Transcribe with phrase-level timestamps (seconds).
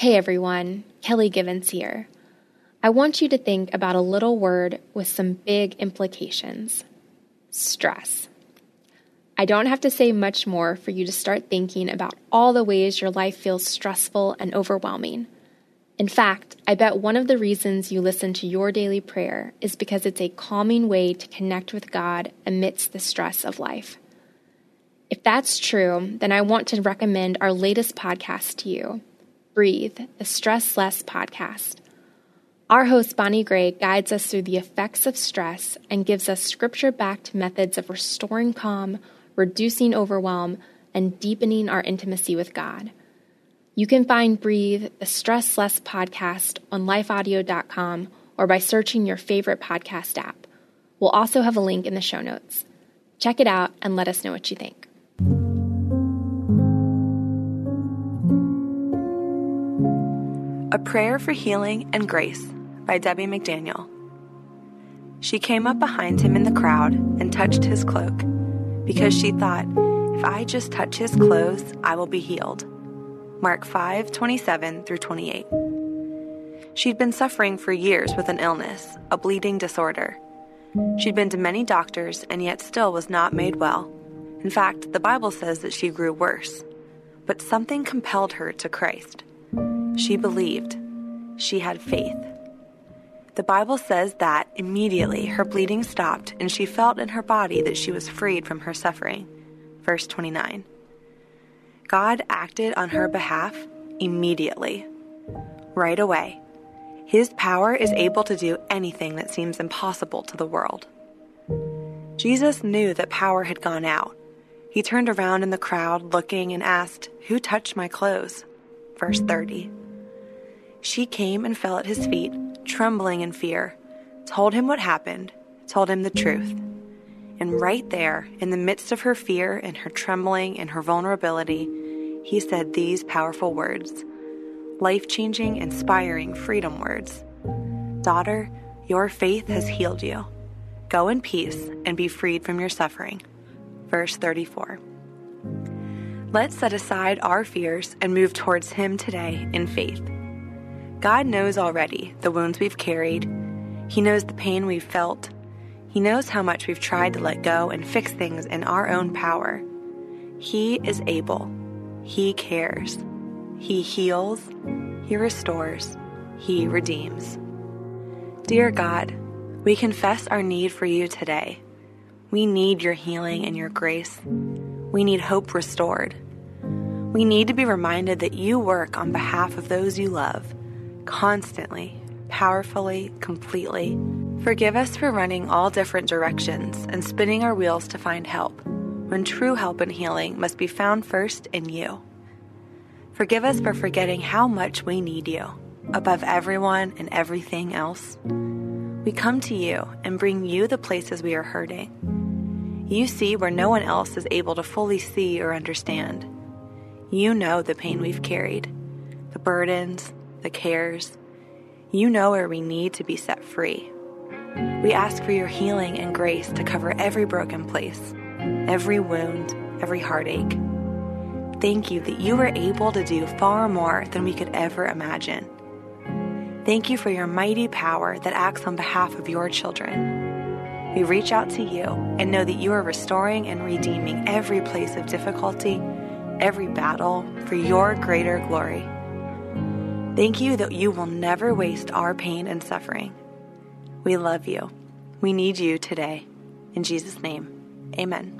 [0.00, 2.08] Hey everyone, Kelly Givens here.
[2.82, 6.84] I want you to think about a little word with some big implications
[7.50, 8.30] stress.
[9.36, 12.64] I don't have to say much more for you to start thinking about all the
[12.64, 15.26] ways your life feels stressful and overwhelming.
[15.98, 19.76] In fact, I bet one of the reasons you listen to your daily prayer is
[19.76, 23.98] because it's a calming way to connect with God amidst the stress of life.
[25.10, 29.02] If that's true, then I want to recommend our latest podcast to you
[29.52, 31.76] Breathe, the Stress Less podcast.
[32.68, 36.92] Our host, Bonnie Gray, guides us through the effects of stress and gives us scripture
[36.92, 39.00] backed methods of restoring calm,
[39.34, 40.58] reducing overwhelm,
[40.94, 42.92] and deepening our intimacy with God.
[43.74, 48.08] You can find Breathe, the Stress Less podcast, on lifeaudio.com
[48.38, 50.46] or by searching your favorite podcast app.
[51.00, 52.64] We'll also have a link in the show notes.
[53.18, 54.79] Check it out and let us know what you think.
[60.72, 62.44] A Prayer for Healing and Grace
[62.86, 63.88] by Debbie McDaniel.
[65.18, 68.22] She came up behind him in the crowd and touched his cloak,
[68.84, 69.66] because she thought,
[70.16, 72.64] if I just touch his clothes, I will be healed.
[73.42, 75.44] Mark 5 27 through 28.
[76.74, 80.16] She'd been suffering for years with an illness, a bleeding disorder.
[80.98, 83.92] She'd been to many doctors and yet still was not made well.
[84.44, 86.62] In fact, the Bible says that she grew worse.
[87.26, 89.24] But something compelled her to Christ.
[89.96, 90.76] She believed.
[91.36, 92.16] She had faith.
[93.36, 97.76] The Bible says that immediately her bleeding stopped and she felt in her body that
[97.76, 99.26] she was freed from her suffering.
[99.82, 100.64] Verse 29.
[101.88, 103.56] God acted on her behalf
[103.98, 104.86] immediately,
[105.74, 106.40] right away.
[107.06, 110.86] His power is able to do anything that seems impossible to the world.
[112.16, 114.16] Jesus knew that power had gone out.
[114.70, 118.44] He turned around in the crowd looking and asked, Who touched my clothes?
[119.00, 119.70] Verse 30.
[120.82, 122.32] She came and fell at his feet,
[122.66, 123.74] trembling in fear,
[124.26, 125.32] told him what happened,
[125.66, 126.50] told him the truth.
[127.40, 131.66] And right there, in the midst of her fear and her trembling and her vulnerability,
[132.24, 134.04] he said these powerful words
[134.80, 137.24] life changing, inspiring freedom words
[138.02, 138.50] Daughter,
[138.86, 140.26] your faith has healed you.
[140.90, 143.22] Go in peace and be freed from your suffering.
[143.88, 144.78] Verse 34.
[146.32, 150.00] Let's set aside our fears and move towards Him today in faith.
[151.00, 153.28] God knows already the wounds we've carried.
[153.88, 155.28] He knows the pain we've felt.
[155.88, 159.12] He knows how much we've tried to let go and fix things in our own
[159.12, 159.60] power.
[160.38, 161.50] He is able.
[162.04, 162.96] He cares.
[163.58, 164.40] He heals.
[165.06, 165.96] He restores.
[166.38, 167.40] He redeems.
[168.46, 169.12] Dear God,
[169.64, 171.58] we confess our need for you today.
[172.30, 174.20] We need your healing and your grace.
[174.92, 176.14] We need hope restored.
[176.62, 180.54] We need to be reminded that you work on behalf of those you love
[181.06, 183.98] constantly, powerfully, completely.
[184.42, 189.24] Forgive us for running all different directions and spinning our wheels to find help, when
[189.24, 192.00] true help and healing must be found first in you.
[193.12, 195.46] Forgive us for forgetting how much we need you,
[195.92, 198.16] above everyone and everything else.
[199.04, 202.09] We come to you and bring you the places we are hurting.
[202.90, 206.26] You see where no one else is able to fully see or understand.
[207.12, 208.68] You know the pain we've carried,
[209.30, 210.12] the burdens,
[210.42, 211.16] the cares.
[211.92, 213.92] You know where we need to be set free.
[214.82, 220.00] We ask for your healing and grace to cover every broken place, every wound, every
[220.00, 220.58] heartache.
[221.60, 225.48] Thank you that you were able to do far more than we could ever imagine.
[226.64, 230.29] Thank you for your mighty power that acts on behalf of your children.
[230.94, 231.84] We reach out to you
[232.18, 235.80] and know that you are restoring and redeeming every place of difficulty,
[236.40, 238.88] every battle for your greater glory.
[240.16, 243.14] Thank you that you will never waste our pain and suffering.
[244.02, 244.70] We love you.
[245.20, 246.26] We need you today.
[246.74, 248.39] In Jesus' name, amen.